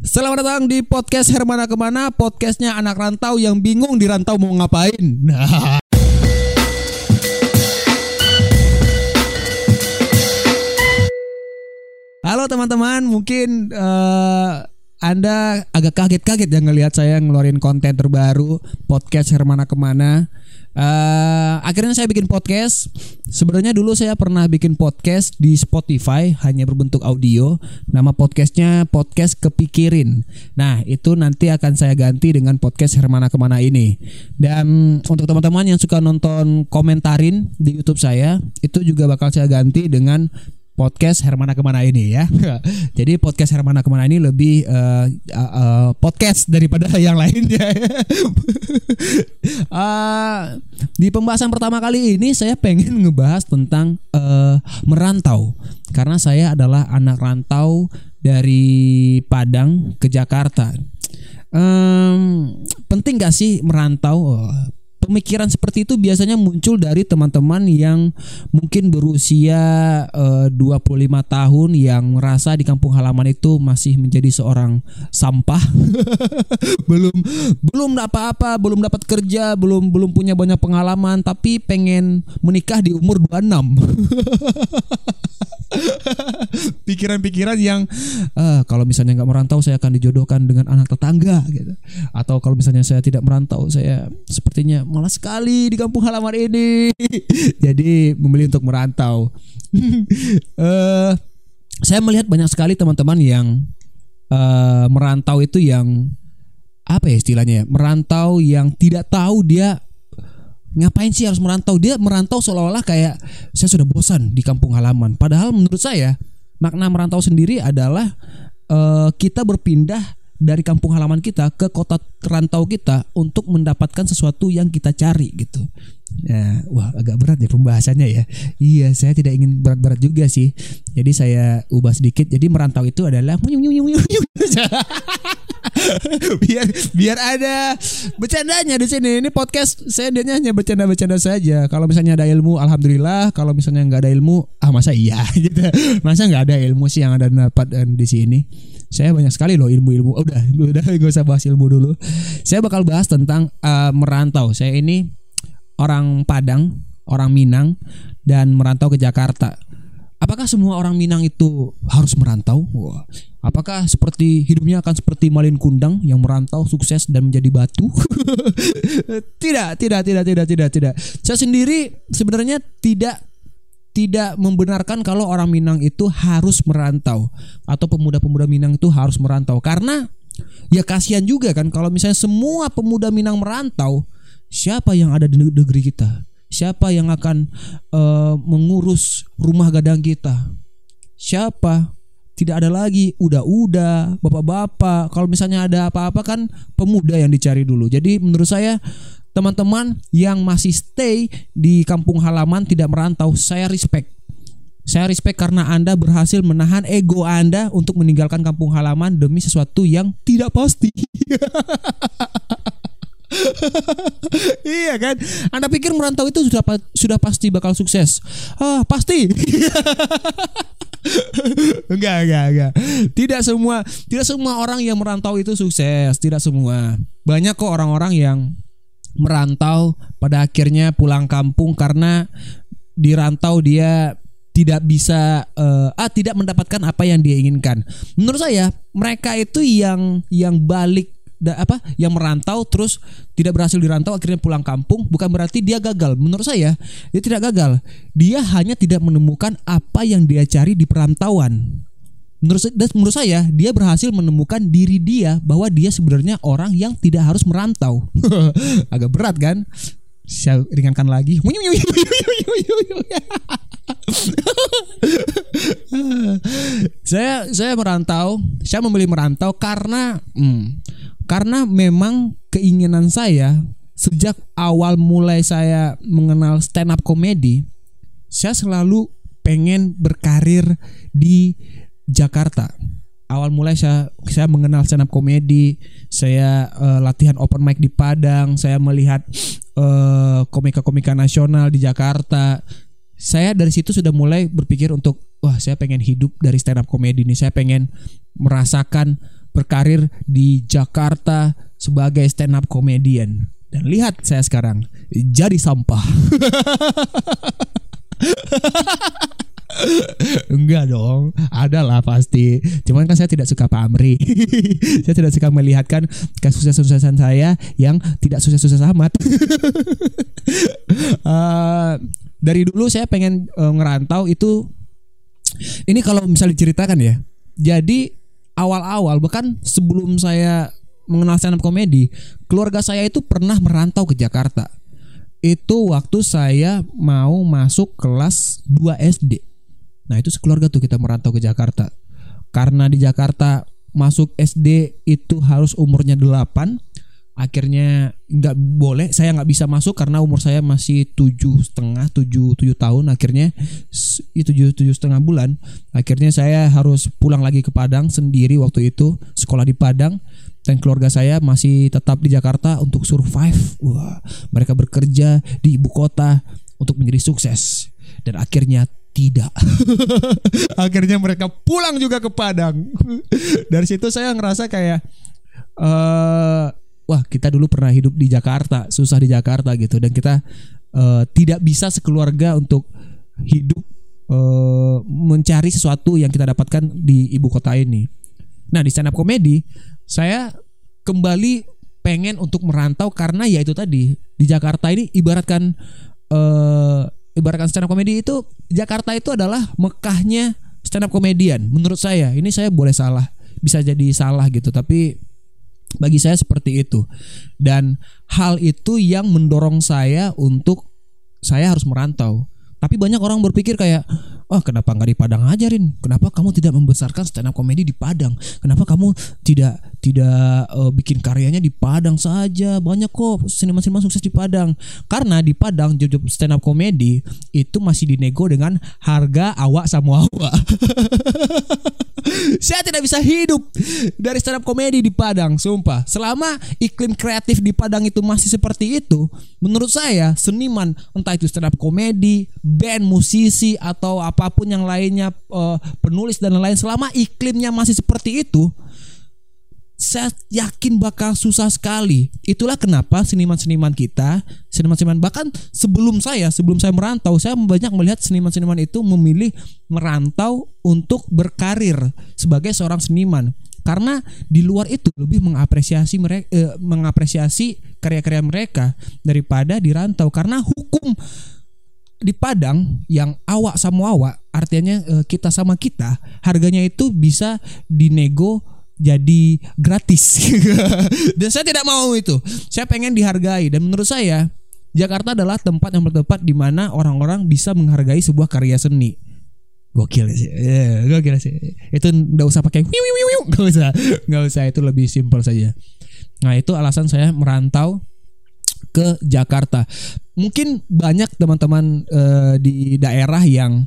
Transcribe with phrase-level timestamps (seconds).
[0.00, 2.08] Selamat datang di podcast Hermana Ke mana?
[2.08, 4.96] Podcastnya anak rantau yang bingung di rantau mau ngapain.
[4.96, 5.76] Nah.
[12.24, 13.04] Halo teman-teman.
[13.04, 14.64] Mungkin uh,
[15.04, 18.56] anda agak kaget-kaget ya ngelihat saya ngeluarin konten terbaru
[18.88, 20.32] podcast Hermana Ke mana
[20.70, 22.94] Uh, akhirnya saya bikin podcast.
[23.26, 27.58] Sebenarnya dulu saya pernah bikin podcast di Spotify hanya berbentuk audio.
[27.90, 30.22] Nama podcastnya podcast kepikirin.
[30.54, 33.98] Nah itu nanti akan saya ganti dengan podcast Hermana ke mana ini.
[34.38, 39.90] Dan untuk teman-teman yang suka nonton komentarin di YouTube saya itu juga bakal saya ganti
[39.90, 40.30] dengan
[40.80, 42.24] podcast Hermana ke mana ini ya.
[42.98, 47.68] Jadi podcast Hermana ke mana ini lebih uh, uh, uh, podcast daripada yang lainnya.
[49.68, 50.56] uh,
[51.00, 54.56] di pembahasan pertama kali ini saya pengen ngebahas tentang uh,
[54.88, 55.52] merantau
[55.92, 57.92] karena saya adalah anak rantau
[58.24, 60.72] dari Padang ke Jakarta.
[61.52, 62.56] Um,
[62.88, 64.32] penting gak sih merantau?
[64.32, 64.48] Oh,
[65.00, 68.12] pemikiran seperti itu biasanya muncul dari teman-teman yang
[68.52, 69.58] mungkin berusia
[70.12, 75.60] eh, 25 tahun yang merasa di kampung halaman itu masih menjadi seorang sampah.
[76.90, 77.16] belum
[77.64, 83.16] belum apa-apa, belum dapat kerja, belum belum punya banyak pengalaman tapi pengen menikah di umur
[83.24, 83.56] 26.
[86.88, 87.86] pikiran-pikiran yang
[88.34, 91.74] uh, kalau misalnya nggak merantau saya akan dijodohkan dengan anak tetangga gitu.
[92.10, 96.90] Atau kalau misalnya saya tidak merantau saya sepertinya malas sekali di kampung halaman ini.
[97.64, 99.30] Jadi memilih untuk merantau.
[100.58, 101.14] Uh,
[101.86, 103.46] saya melihat banyak sekali teman-teman yang
[104.28, 106.10] uh, merantau itu yang
[106.90, 109.78] apa ya istilahnya ya merantau yang tidak tahu dia
[110.74, 113.18] ngapain sih harus merantau dia merantau seolah-olah kayak
[113.50, 116.14] saya sudah bosan di kampung halaman padahal menurut saya
[116.62, 118.14] makna merantau sendiri adalah
[118.70, 124.72] uh, kita berpindah dari kampung halaman kita ke kota rantau kita untuk mendapatkan sesuatu yang
[124.72, 125.60] kita cari gitu.
[126.24, 128.24] Ya, wah agak berat ya pembahasannya ya.
[128.56, 130.56] Iya, saya tidak ingin berat-berat juga sih.
[130.96, 132.24] Jadi saya ubah sedikit.
[132.24, 133.36] Jadi merantau itu adalah
[136.42, 136.66] biar
[136.96, 137.76] biar ada
[138.16, 139.10] bercandanya di sini.
[139.24, 141.68] Ini podcast saya dia hanya bercanda-bercanda saja.
[141.68, 143.32] Kalau misalnya ada ilmu, alhamdulillah.
[143.32, 145.60] Kalau misalnya nggak ada ilmu, ah masa iya gitu.
[146.00, 148.38] Masa nggak ada ilmu sih yang ada dapat eh, di sini.
[148.90, 150.18] Saya banyak sekali loh ilmu-ilmu.
[150.18, 150.42] Oh, udah,
[150.74, 151.90] udah gak usah bahas ilmu dulu.
[152.42, 154.50] Saya bakal bahas tentang uh, merantau.
[154.50, 155.06] Saya ini
[155.78, 157.78] orang Padang, orang Minang
[158.26, 159.54] dan merantau ke Jakarta.
[160.20, 162.66] Apakah semua orang Minang itu harus merantau?
[162.74, 163.06] Wah.
[163.40, 167.88] Apakah seperti hidupnya akan seperti Malin Kundang yang merantau sukses dan menjadi batu?
[169.42, 170.92] tidak, tidak, tidak, tidak, tidak, tidak.
[171.24, 173.16] Saya sendiri sebenarnya tidak
[173.90, 177.32] tidak membenarkan kalau orang Minang itu harus merantau
[177.66, 180.06] atau pemuda-pemuda Minang itu harus merantau karena
[180.70, 184.06] ya kasihan juga kan kalau misalnya semua pemuda Minang merantau,
[184.52, 186.28] siapa yang ada di negeri kita?
[186.50, 187.46] Siapa yang akan
[187.94, 190.34] uh, mengurus rumah gadang kita?
[191.14, 191.99] Siapa?
[192.40, 195.12] Tidak ada lagi udah-udah, bapak-bapak.
[195.12, 197.84] Kalau misalnya ada apa-apa kan pemuda yang dicari dulu.
[197.84, 198.80] Jadi menurut saya
[199.36, 204.08] teman-teman yang masih stay di kampung halaman tidak merantau, saya respect.
[204.88, 210.16] Saya respect karena Anda berhasil menahan ego Anda untuk meninggalkan kampung halaman demi sesuatu yang
[210.24, 210.88] tidak pasti.
[214.80, 215.20] iya kan?
[215.52, 216.64] Anda pikir merantau itu sudah
[216.96, 218.24] sudah pasti bakal sukses?
[218.56, 219.28] Ah, pasti.
[221.92, 222.72] enggak, enggak, enggak.
[223.16, 226.96] Tidak semua tidak semua orang yang merantau itu sukses, tidak semua.
[227.24, 228.38] Banyak kok orang-orang yang
[229.16, 232.30] merantau pada akhirnya pulang kampung karena
[232.94, 234.14] di rantau dia
[234.50, 237.86] tidak bisa uh, ah tidak mendapatkan apa yang dia inginkan.
[238.18, 243.00] Menurut saya mereka itu yang yang balik da, apa yang merantau terus
[243.32, 246.14] tidak berhasil dirantau akhirnya pulang kampung bukan berarti dia gagal.
[246.20, 246.76] Menurut saya
[247.10, 247.80] dia tidak gagal.
[248.12, 251.82] Dia hanya tidak menemukan apa yang dia cari di perantauan.
[252.40, 257.44] Menurut menurut saya dia berhasil menemukan diri dia bahwa dia sebenarnya orang yang tidak harus
[257.48, 258.04] merantau.
[258.94, 259.64] Agak berat kan?
[260.30, 261.42] Saya ringankan lagi.
[267.02, 268.38] Saya saya merantau.
[268.64, 270.80] Saya memilih merantau karena hmm,
[271.30, 273.62] karena memang keinginan saya
[273.94, 277.62] sejak awal mulai saya mengenal stand up comedy,
[278.26, 279.06] saya selalu
[279.46, 280.66] pengen berkarir
[281.14, 281.54] di
[282.10, 282.74] Jakarta.
[283.30, 285.78] Awal mulai saya saya mengenal stand up comedy,
[286.10, 289.22] saya uh, latihan open mic di Padang, saya melihat
[289.78, 292.58] uh, komika-komika nasional di Jakarta.
[293.14, 297.22] Saya dari situ sudah mulai berpikir untuk wah saya pengen hidup dari stand up comedy
[297.22, 297.86] ini, saya pengen
[298.34, 303.50] merasakan berkarir di Jakarta sebagai stand up comedian.
[303.70, 306.02] Dan lihat saya sekarang jadi sampah.
[310.50, 312.60] Enggak dong, ada lah pasti.
[312.84, 314.18] Cuman kan saya tidak suka pamri.
[315.06, 316.04] saya tidak suka melihatkan
[316.42, 319.14] kesuksesan saya yang tidak sukses-sukses amat.
[321.24, 321.96] uh,
[322.46, 324.68] dari dulu saya pengen uh, ngerantau itu.
[325.60, 327.14] Ini kalau misalnya diceritakan ya.
[327.60, 328.19] Jadi
[328.54, 330.70] awal-awal bahkan sebelum saya
[331.10, 332.10] mengenal stand up komedi,
[332.46, 334.70] keluarga saya itu pernah merantau ke Jakarta.
[335.40, 339.50] Itu waktu saya mau masuk kelas 2 SD
[340.10, 341.94] Nah itu sekeluarga tuh kita merantau ke Jakarta.
[342.50, 343.62] Karena di Jakarta
[343.94, 346.89] masuk SD itu harus umurnya 8
[347.40, 352.76] akhirnya nggak boleh saya nggak bisa masuk karena umur saya masih tujuh setengah tujuh tujuh
[352.76, 353.56] tahun akhirnya
[354.36, 355.56] itu tujuh setengah bulan
[355.96, 360.20] akhirnya saya harus pulang lagi ke Padang sendiri waktu itu sekolah di Padang
[360.68, 364.20] dan keluarga saya masih tetap di Jakarta untuk survive wah
[364.52, 366.44] mereka bekerja di ibu kota
[366.76, 367.88] untuk menjadi sukses
[368.20, 369.50] dan akhirnya tidak.
[370.86, 372.78] Akhirnya mereka pulang juga ke Padang.
[373.72, 375.02] Dari situ saya ngerasa kayak
[375.80, 376.49] wah
[377.30, 380.42] kita dulu pernah hidup di Jakarta, susah di Jakarta gitu dan kita
[380.94, 382.90] uh, tidak bisa sekeluarga untuk
[383.40, 383.80] hidup
[384.28, 388.06] uh, mencari sesuatu yang kita dapatkan di ibu kota ini.
[388.70, 389.62] Nah, di stand up comedy
[390.06, 390.50] saya
[391.06, 391.66] kembali
[392.00, 395.76] pengen untuk merantau karena ya itu tadi di Jakarta ini ibaratkan
[396.32, 397.04] uh,
[397.36, 398.42] ibaratkan stand up comedy itu
[398.72, 402.32] Jakarta itu adalah Mekahnya stand up comedian menurut saya.
[402.34, 403.30] Ini saya boleh salah,
[403.60, 405.18] bisa jadi salah gitu, tapi
[405.98, 407.02] bagi saya seperti itu.
[407.58, 407.98] Dan
[408.30, 410.86] hal itu yang mendorong saya untuk
[411.40, 412.46] saya harus merantau.
[412.80, 414.08] Tapi banyak orang berpikir kayak,
[414.48, 416.00] oh kenapa nggak di Padang ajarin?
[416.00, 418.32] Kenapa kamu tidak membesarkan stand up comedy di Padang?
[418.56, 419.12] Kenapa kamu
[419.44, 422.80] tidak tidak uh, bikin karyanya di Padang saja?
[422.80, 424.72] Banyak kok seniman-seniman sukses di Padang.
[425.12, 427.20] Karena di Padang job stand up comedy
[427.52, 430.54] itu masih dinego dengan harga awak sama awak.
[432.58, 433.60] Saya tidak bisa hidup
[434.16, 436.04] dari stand up komedi di Padang, sumpah.
[436.06, 439.26] Selama iklim kreatif di Padang itu masih seperti itu,
[439.58, 445.34] menurut saya seniman entah itu stand up komedi, band, musisi atau apa pun yang lainnya,
[445.50, 448.70] uh, penulis dan lain-lain, selama iklimnya masih seperti itu,
[450.00, 452.32] saya yakin bakal susah sekali.
[452.40, 454.40] Itulah kenapa seniman-seniman kita,
[454.72, 459.52] seniman-seniman bahkan sebelum saya, sebelum saya merantau, saya banyak melihat seniman-seniman itu memilih
[459.92, 462.00] merantau untuk berkarir
[462.32, 463.52] sebagai seorang seniman.
[463.84, 470.64] Karena di luar itu lebih mengapresiasi mereka eh, mengapresiasi karya-karya mereka daripada di rantau karena
[470.64, 471.12] hukum
[472.20, 477.56] di Padang yang awak sama awak artinya eh, kita sama kita harganya itu bisa
[477.88, 478.60] dinego
[479.00, 480.52] jadi gratis.
[481.40, 482.36] dan saya tidak mau itu.
[482.68, 484.52] Saya pengen dihargai dan menurut saya
[484.90, 489.16] Jakarta adalah tempat yang bertempat di mana orang-orang bisa menghargai sebuah karya seni.
[489.90, 491.50] Gokil sih, yeah, gokil sih.
[491.90, 493.90] Itu nggak usah pakai wiu wiu wiu, nggak usah,
[494.30, 494.62] nggak usah.
[494.70, 495.74] Itu lebih simpel saja.
[496.46, 497.98] Nah itu alasan saya merantau
[498.94, 499.86] ke Jakarta.
[500.38, 503.86] Mungkin banyak teman-teman uh, di daerah yang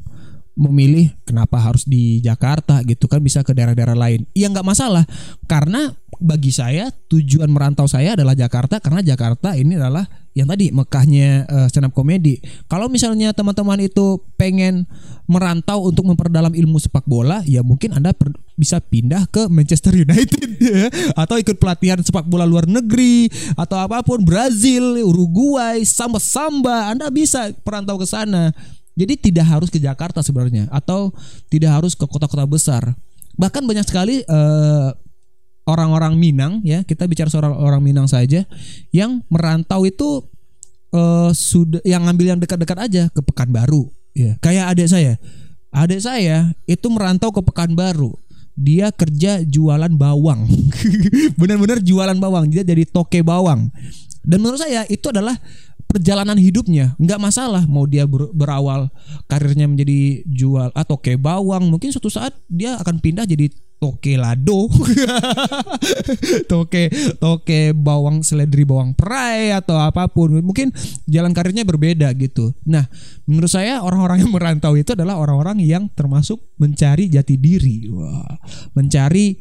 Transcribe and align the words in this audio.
memilih 0.53 1.09
kenapa 1.25 1.57
harus 1.57 1.81
di 1.89 2.21
Jakarta 2.21 2.85
gitu 2.85 3.09
kan 3.09 3.21
bisa 3.25 3.41
ke 3.41 3.57
daerah-daerah 3.57 3.97
lain. 3.97 4.29
Ya 4.37 4.49
nggak 4.49 4.65
masalah 4.65 5.05
karena 5.49 5.93
bagi 6.21 6.53
saya 6.53 6.93
tujuan 7.09 7.49
merantau 7.49 7.89
saya 7.89 8.13
adalah 8.13 8.37
Jakarta 8.37 8.77
karena 8.77 9.01
Jakarta 9.01 9.57
ini 9.57 9.75
adalah 9.75 10.05
yang 10.33 10.49
tadi 10.49 10.73
Mekahnya 10.73 11.45
uh, 11.45 11.67
stand 11.69 11.89
up 11.89 11.93
comedy. 11.93 12.41
Kalau 12.65 12.89
misalnya 12.89 13.33
teman-teman 13.33 13.77
itu 13.85 14.21
pengen 14.37 14.89
merantau 15.29 15.89
untuk 15.89 16.09
memperdalam 16.09 16.53
ilmu 16.53 16.81
sepak 16.81 17.05
bola, 17.05 17.45
ya 17.45 17.61
mungkin 17.61 17.93
Anda 17.93 18.13
bisa 18.57 18.81
pindah 18.81 19.29
ke 19.29 19.45
Manchester 19.49 19.93
United 19.93 20.57
ya, 20.69 20.89
atau 21.13 21.37
ikut 21.37 21.61
pelatihan 21.61 22.01
sepak 22.01 22.25
bola 22.25 22.49
luar 22.49 22.65
negeri 22.65 23.29
atau 23.53 23.77
apa 23.77 24.01
pun 24.01 24.25
Brazil, 24.25 25.01
Uruguay, 25.05 25.85
samba-samba, 25.85 26.93
Anda 26.93 27.13
bisa 27.13 27.53
perantau 27.61 28.01
ke 28.01 28.09
sana 28.09 28.53
jadi 28.93 29.13
tidak 29.17 29.45
harus 29.49 29.69
ke 29.73 29.81
Jakarta 29.81 30.21
sebenarnya 30.21 30.69
atau 30.69 31.09
tidak 31.49 31.81
harus 31.81 31.93
ke 31.97 32.05
kota-kota 32.05 32.45
besar. 32.45 32.93
Bahkan 33.33 33.65
banyak 33.65 33.85
sekali 33.89 34.21
eh, 34.21 34.89
orang-orang 35.65 36.13
Minang 36.19 36.61
ya, 36.61 36.85
kita 36.85 37.09
bicara 37.09 37.31
seorang 37.31 37.57
orang 37.57 37.81
Minang 37.81 38.05
saja 38.05 38.45
yang 38.93 39.23
merantau 39.31 39.87
itu 39.87 40.27
uh, 40.91 41.31
sudah 41.31 41.81
yang 41.87 42.03
ngambil 42.05 42.35
yang 42.35 42.39
dekat-dekat 42.39 42.77
aja 42.77 43.03
ke 43.09 43.21
Pekanbaru 43.23 43.89
ya. 44.13 44.37
Kayak 44.43 44.75
adik 44.75 44.87
saya. 44.91 45.17
Adik 45.73 46.03
saya 46.05 46.53
itu 46.69 46.85
merantau 46.93 47.33
ke 47.33 47.41
Pekanbaru 47.41 48.13
dia 48.53 48.93
kerja 48.93 49.41
jualan 49.41 49.89
bawang 49.97 50.45
benar-benar 51.41 51.81
jualan 51.81 52.13
bawang 52.21 52.53
dia 52.53 52.61
jadi 52.61 52.85
toke 52.85 53.25
bawang 53.25 53.73
dan 54.21 54.37
menurut 54.39 54.61
saya 54.61 54.85
itu 54.87 55.09
adalah 55.09 55.33
perjalanan 55.87 56.35
hidupnya. 56.39 56.97
Nggak 56.97 57.19
masalah 57.21 57.63
mau 57.69 57.85
dia 57.85 58.09
ber, 58.09 58.31
berawal 58.33 58.89
karirnya 59.29 59.69
menjadi 59.69 60.25
jual 60.25 60.69
atau 60.73 60.95
kayak 60.97 61.21
bawang. 61.21 61.69
Mungkin 61.69 61.93
suatu 61.93 62.09
saat 62.09 62.33
dia 62.49 62.77
akan 62.81 62.97
pindah 62.99 63.27
jadi 63.27 63.51
toke 63.83 64.15
lado. 64.15 64.71
Toke 66.51 66.87
toke 67.19 67.75
bawang 67.75 68.23
seledri 68.23 68.63
bawang 68.63 68.95
perai 68.95 69.51
atau 69.51 69.75
apa 69.75 70.07
pun. 70.07 70.39
Mungkin 70.39 70.71
jalan 71.03 71.35
karirnya 71.35 71.67
berbeda 71.67 72.07
gitu. 72.15 72.55
Nah 72.63 72.87
menurut 73.27 73.51
saya 73.51 73.83
orang-orang 73.83 74.23
yang 74.23 74.31
merantau 74.31 74.79
itu 74.79 74.95
adalah 74.95 75.19
orang-orang 75.19 75.59
yang 75.59 75.91
termasuk 75.91 76.39
mencari 76.55 77.11
jati 77.11 77.35
diri. 77.35 77.91
Wah 77.91 78.39
mencari 78.71 79.35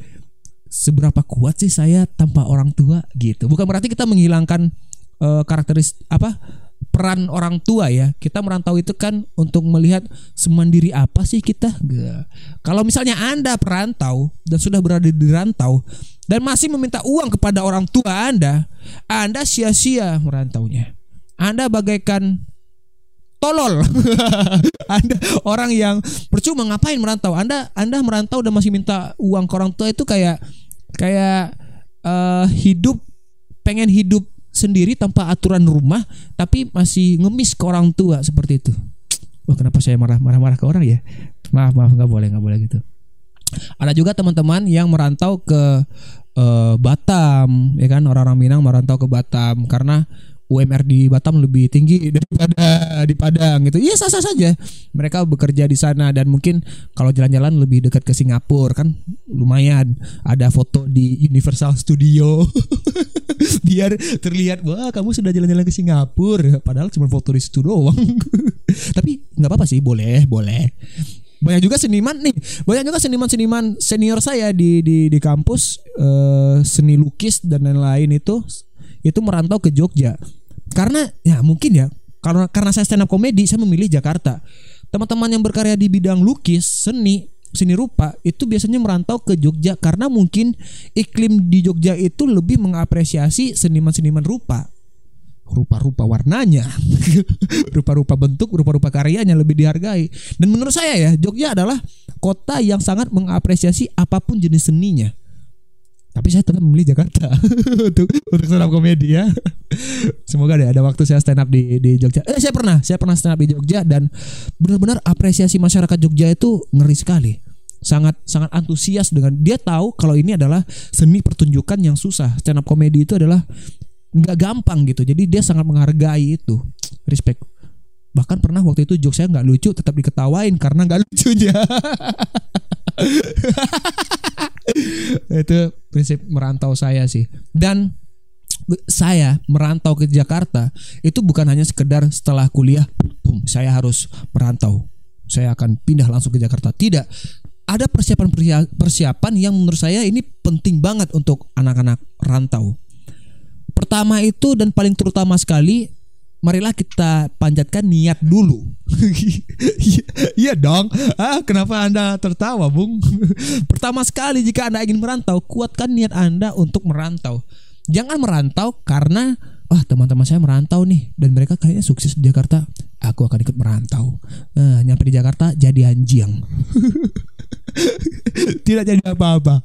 seberapa 0.72 1.22
kuat 1.22 1.62
sih 1.62 1.70
saya 1.70 2.08
tanpa 2.10 2.42
orang 2.48 2.74
tua 2.74 3.04
gitu. 3.14 3.46
Bukan 3.46 3.62
berarti 3.68 3.86
kita 3.86 4.08
menghilangkan 4.08 4.72
uh, 5.22 5.46
karakteris 5.46 5.94
apa 6.10 6.34
peran 6.90 7.30
orang 7.30 7.62
tua 7.62 7.88
ya 7.88 8.10
kita 8.18 8.42
merantau 8.42 8.76
itu 8.76 8.92
kan 8.92 9.24
untuk 9.38 9.64
melihat 9.64 10.04
semandiri 10.34 10.92
apa 10.92 11.24
sih 11.24 11.40
kita 11.40 11.72
kalau 12.60 12.82
misalnya 12.84 13.16
anda 13.16 13.56
perantau 13.56 14.34
dan 14.44 14.58
sudah 14.60 14.82
berada 14.82 15.08
di 15.08 15.28
rantau 15.30 15.86
dan 16.32 16.40
masih 16.40 16.72
meminta 16.72 17.04
uang 17.04 17.34
kepada 17.36 17.60
orang 17.60 17.84
tua 17.84 18.32
Anda, 18.32 18.64
Anda 19.04 19.44
sia-sia 19.44 20.16
merantaunya. 20.16 20.96
Anda 21.36 21.68
bagaikan 21.68 22.40
tolol. 23.36 23.84
anda 24.96 25.16
orang 25.44 25.76
yang 25.76 26.00
percuma 26.32 26.64
ngapain 26.64 26.96
merantau? 26.96 27.36
Anda 27.36 27.68
Anda 27.76 28.00
merantau 28.00 28.40
dan 28.40 28.56
masih 28.56 28.72
minta 28.72 29.12
uang 29.20 29.44
ke 29.44 29.52
orang 29.60 29.76
tua 29.76 29.92
itu 29.92 30.08
kayak 30.08 30.40
kayak 30.96 31.52
uh, 32.00 32.48
hidup 32.48 32.96
pengen 33.60 33.92
hidup 33.92 34.24
sendiri 34.52 34.92
tanpa 34.94 35.32
aturan 35.32 35.64
rumah 35.64 36.04
tapi 36.36 36.68
masih 36.70 37.18
ngemis 37.18 37.56
ke 37.56 37.64
orang 37.64 37.90
tua 37.90 38.20
seperti 38.20 38.60
itu. 38.60 38.72
Wah, 39.48 39.58
kenapa 39.58 39.82
saya 39.82 39.98
marah-marah 39.98 40.54
ke 40.54 40.64
orang 40.68 40.84
ya? 40.86 40.98
Maaf, 41.50 41.74
maaf 41.74 41.90
nggak 41.96 42.06
boleh, 42.06 42.30
nggak 42.30 42.44
boleh 42.44 42.58
gitu. 42.62 42.78
Ada 43.76 43.92
juga 43.92 44.16
teman-teman 44.16 44.64
yang 44.64 44.88
merantau 44.88 45.40
ke 45.42 45.84
uh, 46.38 46.74
Batam, 46.80 47.76
ya 47.76 47.88
kan 47.90 48.04
orang-orang 48.06 48.38
Minang 48.38 48.60
merantau 48.64 48.96
ke 48.96 49.04
Batam 49.04 49.68
karena 49.68 50.08
UMR 50.52 50.84
di 50.84 51.08
Batam 51.08 51.40
lebih 51.40 51.72
tinggi 51.72 52.12
daripada 52.12 53.02
di 53.08 53.14
Padang 53.16 53.64
gitu. 53.64 53.80
Iya 53.80 53.96
sah-sah 53.96 54.20
saja. 54.20 54.52
Mereka 54.92 55.24
bekerja 55.24 55.64
di 55.64 55.76
sana 55.78 56.12
dan 56.12 56.28
mungkin 56.28 56.60
kalau 56.92 57.08
jalan-jalan 57.08 57.56
lebih 57.56 57.88
dekat 57.88 58.04
ke 58.04 58.12
Singapura 58.12 58.84
kan 58.84 58.92
lumayan. 59.24 59.96
Ada 60.28 60.52
foto 60.52 60.84
di 60.84 61.24
Universal 61.24 61.74
Studio. 61.80 62.44
Biar 63.66 63.96
terlihat 64.20 64.62
wah 64.62 64.92
kamu 64.92 65.16
sudah 65.16 65.32
jalan-jalan 65.32 65.64
ke 65.64 65.72
Singapura 65.72 66.60
padahal 66.60 66.92
cuma 66.92 67.08
foto 67.08 67.32
di 67.32 67.40
situ 67.40 67.64
doang. 67.64 67.96
Tapi 68.96 69.18
nggak 69.40 69.48
apa-apa 69.48 69.64
sih, 69.64 69.80
boleh, 69.80 70.28
boleh 70.28 70.68
banyak 71.42 71.62
juga 71.66 71.76
seniman 71.76 72.16
nih 72.22 72.34
banyak 72.62 72.84
juga 72.86 73.02
seniman-seniman 73.02 73.64
senior 73.82 74.22
saya 74.22 74.54
di 74.54 74.78
di 74.80 75.10
di 75.10 75.18
kampus 75.18 75.82
uh, 75.98 76.62
seni 76.62 76.94
lukis 76.94 77.42
dan 77.42 77.66
lain-lain 77.66 78.14
itu 78.14 78.38
itu 79.02 79.18
merantau 79.18 79.58
ke 79.58 79.74
Jogja 79.74 80.14
karena 80.74 81.08
ya 81.22 81.40
mungkin 81.40 81.72
ya 81.72 81.86
karena 82.22 82.48
karena 82.48 82.70
saya 82.74 82.86
stand 82.86 83.04
up 83.04 83.10
komedi 83.10 83.44
saya 83.48 83.60
memilih 83.62 83.88
Jakarta 83.88 84.40
teman-teman 84.92 85.28
yang 85.32 85.42
berkarya 85.42 85.76
di 85.78 85.88
bidang 85.88 86.20
lukis 86.20 86.64
seni 86.64 87.32
seni 87.52 87.76
rupa 87.76 88.16
itu 88.24 88.48
biasanya 88.48 88.80
merantau 88.80 89.20
ke 89.20 89.36
Jogja 89.36 89.76
karena 89.76 90.08
mungkin 90.08 90.56
iklim 90.96 91.52
di 91.52 91.64
Jogja 91.64 91.92
itu 91.96 92.24
lebih 92.24 92.60
mengapresiasi 92.60 93.52
seniman-seniman 93.52 94.24
rupa 94.24 94.72
rupa-rupa 95.52 96.08
warnanya, 96.08 96.64
rupa-rupa 97.76 98.16
bentuk, 98.16 98.56
rupa-rupa 98.56 98.88
karyanya 98.88 99.36
lebih 99.36 99.52
dihargai. 99.52 100.08
Dan 100.40 100.48
menurut 100.48 100.72
saya 100.72 100.96
ya, 100.96 101.10
Jogja 101.14 101.52
adalah 101.52 101.76
kota 102.24 102.58
yang 102.64 102.80
sangat 102.80 103.12
mengapresiasi 103.12 103.92
apa 103.92 104.18
pun 104.18 104.40
jenis 104.40 104.72
seninya. 104.72 105.12
Tapi 106.12 106.28
saya 106.28 106.44
tetap 106.44 106.60
memilih 106.60 106.92
Jakarta 106.92 107.32
untuk 107.88 108.08
untuk 108.12 108.44
stand 108.44 108.60
up 108.60 108.68
komedi 108.68 109.16
ya. 109.16 109.24
Semoga 110.28 110.60
deh 110.60 110.68
ada 110.68 110.84
waktu 110.84 111.08
saya 111.08 111.24
stand 111.24 111.40
up 111.40 111.48
di 111.48 111.80
di 111.80 111.96
Jogja. 111.96 112.20
Eh 112.28 112.36
saya 112.36 112.52
pernah, 112.52 112.84
saya 112.84 113.00
pernah 113.00 113.16
stand 113.16 113.32
up 113.32 113.40
di 113.40 113.56
Jogja 113.56 113.80
dan 113.80 114.12
benar-benar 114.60 115.00
apresiasi 115.08 115.56
masyarakat 115.56 115.96
Jogja 115.96 116.28
itu 116.28 116.60
ngeri 116.68 116.96
sekali. 116.96 117.32
Sangat 117.82 118.20
sangat 118.28 118.52
antusias 118.52 119.10
dengan 119.10 119.34
dia 119.40 119.56
tahu 119.56 119.96
kalau 119.96 120.14
ini 120.14 120.36
adalah 120.36 120.62
seni 120.68 121.24
pertunjukan 121.24 121.80
yang 121.80 121.96
susah. 121.96 122.36
Stand 122.38 122.60
up 122.60 122.68
komedi 122.68 123.08
itu 123.08 123.16
adalah 123.16 123.40
nggak 124.12 124.36
gampang 124.36 124.84
gitu. 124.84 125.08
Jadi 125.08 125.24
dia 125.24 125.40
sangat 125.40 125.64
menghargai 125.64 126.36
itu. 126.36 126.60
Respect. 127.08 127.51
Bahkan 128.12 128.44
pernah 128.44 128.60
waktu 128.60 128.84
itu 128.84 129.00
jokes 129.00 129.16
saya 129.20 129.28
nggak 129.32 129.46
lucu 129.48 129.72
tetap 129.72 129.96
diketawain 129.96 130.52
karena 130.60 130.84
nggak 130.84 131.08
lucunya. 131.08 131.52
itu 135.42 135.58
prinsip 135.88 136.20
merantau 136.28 136.76
saya 136.76 137.08
sih. 137.08 137.24
Dan 137.56 137.96
saya 138.86 139.42
merantau 139.50 139.98
ke 139.98 140.06
Jakarta 140.06 140.70
itu 141.02 141.18
bukan 141.24 141.50
hanya 141.50 141.66
sekedar 141.66 142.06
setelah 142.12 142.46
kuliah 142.52 142.86
boom, 143.24 143.42
saya 143.48 143.74
harus 143.74 144.06
merantau. 144.30 144.86
Saya 145.26 145.56
akan 145.56 145.80
pindah 145.80 146.06
langsung 146.12 146.36
ke 146.36 146.38
Jakarta. 146.38 146.70
Tidak. 146.76 147.08
Ada 147.64 147.88
persiapan 147.88 148.28
persiapan 148.76 149.32
yang 149.38 149.56
menurut 149.56 149.80
saya 149.80 150.04
ini 150.04 150.20
penting 150.20 150.84
banget 150.84 151.08
untuk 151.16 151.48
anak-anak 151.56 151.96
rantau. 152.20 152.76
Pertama 153.72 154.20
itu 154.20 154.52
dan 154.52 154.68
paling 154.68 154.92
terutama 154.92 155.40
sekali 155.40 155.88
marilah 156.42 156.74
kita 156.74 157.30
panjatkan 157.38 157.86
niat 157.86 158.18
dulu. 158.18 158.66
iya 160.42 160.58
dong. 160.58 160.90
Ah, 161.14 161.40
kenapa 161.46 161.86
Anda 161.86 162.18
tertawa, 162.18 162.66
Bung? 162.66 162.98
Pertama 163.70 164.02
sekali 164.02 164.42
jika 164.42 164.68
Anda 164.68 164.82
ingin 164.82 164.98
merantau, 164.98 165.38
kuatkan 165.38 165.94
niat 165.94 166.10
Anda 166.10 166.50
untuk 166.58 166.82
merantau. 166.82 167.46
Jangan 167.86 168.18
merantau 168.18 168.74
karena 168.82 169.38
wah 169.70 169.82
teman-teman 169.86 170.26
saya 170.26 170.42
merantau 170.42 170.84
nih 170.84 171.14
dan 171.16 171.32
mereka 171.32 171.56
kayaknya 171.56 171.86
sukses 171.86 172.18
di 172.18 172.26
Jakarta. 172.26 172.66
Aku 173.02 173.26
akan 173.26 173.42
ikut 173.42 173.58
merantau. 173.58 174.22
Nah, 174.54 174.78
nyampe 174.86 175.10
di 175.10 175.14
Jakarta 175.14 175.50
jadi 175.58 175.90
anjing. 175.90 176.38
Tidak 178.66 178.84
jadi 178.86 179.02
apa-apa. 179.02 179.58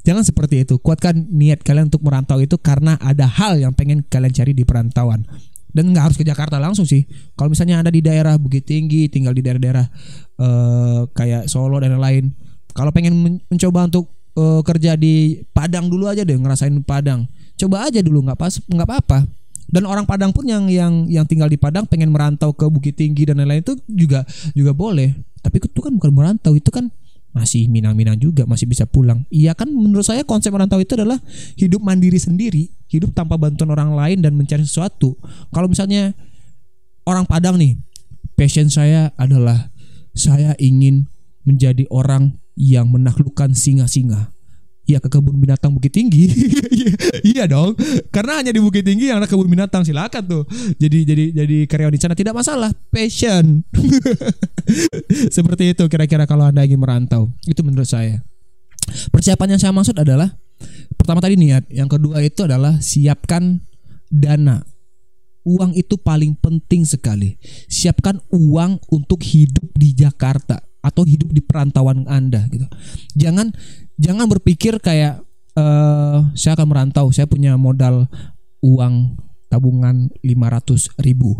Jangan 0.00 0.24
seperti 0.24 0.64
itu. 0.64 0.80
Kuatkan 0.80 1.28
niat 1.28 1.60
kalian 1.60 1.92
untuk 1.92 2.00
merantau 2.00 2.40
itu 2.40 2.56
karena 2.56 2.96
ada 2.96 3.28
hal 3.28 3.60
yang 3.60 3.76
pengen 3.76 4.00
kalian 4.08 4.32
cari 4.32 4.56
di 4.56 4.64
perantauan 4.64 5.28
dan 5.74 5.90
nggak 5.90 6.04
harus 6.08 6.16
ke 6.16 6.24
Jakarta 6.24 6.62
langsung 6.62 6.86
sih. 6.86 7.02
Kalau 7.34 7.50
misalnya 7.50 7.82
anda 7.82 7.90
di 7.90 8.00
daerah 8.00 8.38
Bukit 8.38 8.64
Tinggi 8.64 9.10
tinggal 9.10 9.34
di 9.34 9.42
daerah-daerah 9.42 9.86
uh, 10.38 11.10
kayak 11.10 11.50
Solo 11.50 11.82
dan 11.82 11.98
lain-lain. 11.98 12.30
Kalau 12.70 12.94
pengen 12.94 13.14
men 13.18 13.34
mencoba 13.50 13.90
untuk 13.90 14.08
uh, 14.38 14.62
kerja 14.62 14.94
di 14.94 15.42
Padang 15.50 15.90
dulu 15.90 16.06
aja 16.06 16.22
deh 16.22 16.38
ngerasain 16.38 16.72
Padang. 16.86 17.26
Coba 17.58 17.90
aja 17.90 17.98
dulu 18.00 18.22
nggak 18.22 18.38
pas 18.38 18.54
nggak 18.54 18.86
apa-apa. 18.86 19.26
Dan 19.66 19.90
orang 19.90 20.06
Padang 20.06 20.30
pun 20.30 20.46
yang 20.46 20.70
yang 20.70 21.10
yang 21.10 21.26
tinggal 21.26 21.50
di 21.50 21.58
Padang 21.58 21.90
pengen 21.90 22.14
merantau 22.14 22.54
ke 22.54 22.70
Bukit 22.70 22.94
Tinggi 22.94 23.26
dan 23.26 23.42
lain-lain 23.42 23.66
itu 23.66 23.74
juga 23.90 24.22
juga 24.54 24.70
boleh. 24.70 25.10
Tapi 25.42 25.58
itu 25.58 25.80
kan 25.82 25.92
bukan 25.92 26.10
merantau 26.14 26.54
itu 26.54 26.70
kan 26.70 26.88
masih 27.34 27.66
minang-minang 27.66 28.14
juga 28.14 28.46
masih 28.46 28.70
bisa 28.70 28.86
pulang. 28.86 29.26
Iya 29.28 29.52
kan 29.58 29.66
menurut 29.66 30.06
saya 30.06 30.22
konsep 30.22 30.54
merantau 30.54 30.78
itu 30.78 30.94
adalah 30.94 31.18
hidup 31.58 31.82
mandiri 31.82 32.16
sendiri 32.16 32.70
hidup 32.88 33.10
tanpa 33.10 33.34
bantuan 33.34 33.74
orang 33.74 33.92
lain 33.94 34.22
dan 34.22 34.38
mencari 34.38 34.62
sesuatu. 34.62 35.18
Kalau 35.50 35.66
misalnya 35.66 36.14
orang 37.04 37.26
Padang 37.26 37.58
nih 37.58 37.74
passion 38.38 38.70
saya 38.70 39.10
adalah 39.18 39.74
saya 40.14 40.54
ingin 40.62 41.10
menjadi 41.42 41.84
orang 41.90 42.38
yang 42.54 42.90
menaklukkan 42.90 43.52
singa-singa 43.52 44.33
ya 44.84 45.00
ke 45.00 45.08
kebun 45.08 45.36
binatang 45.40 45.72
Bukit 45.72 45.92
Tinggi. 45.92 46.28
iya 47.34 47.48
dong. 47.48 47.76
Karena 48.12 48.40
hanya 48.40 48.52
di 48.52 48.60
Bukit 48.60 48.84
Tinggi 48.84 49.08
yang 49.08 49.20
ada 49.20 49.28
kebun 49.28 49.48
binatang 49.48 49.84
silakan 49.84 50.22
tuh. 50.24 50.42
Jadi 50.76 51.08
jadi 51.08 51.24
jadi 51.44 51.56
karyawan 51.64 51.94
di 51.96 52.00
sana 52.00 52.14
tidak 52.16 52.36
masalah. 52.36 52.70
Passion. 52.92 53.64
Seperti 55.36 55.72
itu 55.76 55.84
kira-kira 55.88 56.28
kalau 56.28 56.48
Anda 56.48 56.64
ingin 56.64 56.80
merantau. 56.80 57.32
Itu 57.48 57.64
menurut 57.64 57.88
saya. 57.88 58.20
Persiapan 59.10 59.56
yang 59.56 59.60
saya 59.60 59.72
maksud 59.72 59.96
adalah 59.96 60.36
pertama 61.00 61.24
tadi 61.24 61.40
niat, 61.40 61.64
yang 61.72 61.88
kedua 61.88 62.20
itu 62.20 62.44
adalah 62.44 62.78
siapkan 62.84 63.64
dana. 64.12 64.60
Uang 65.44 65.76
itu 65.76 66.00
paling 66.00 66.36
penting 66.40 66.88
sekali. 66.88 67.36
Siapkan 67.68 68.16
uang 68.32 68.80
untuk 68.88 69.20
hidup 69.20 69.76
di 69.76 69.92
Jakarta 69.92 70.60
atau 70.84 71.04
hidup 71.04 71.32
di 71.32 71.40
perantauan 71.40 72.04
Anda 72.08 72.44
gitu. 72.52 72.68
Jangan 73.16 73.52
jangan 73.98 74.26
berpikir 74.26 74.78
kayak 74.82 75.22
uh, 75.58 76.30
saya 76.34 76.58
akan 76.58 76.68
merantau, 76.68 77.06
saya 77.14 77.30
punya 77.30 77.54
modal 77.54 78.10
uang 78.64 79.14
tabungan 79.48 80.10
500 80.24 81.04
ribu. 81.04 81.36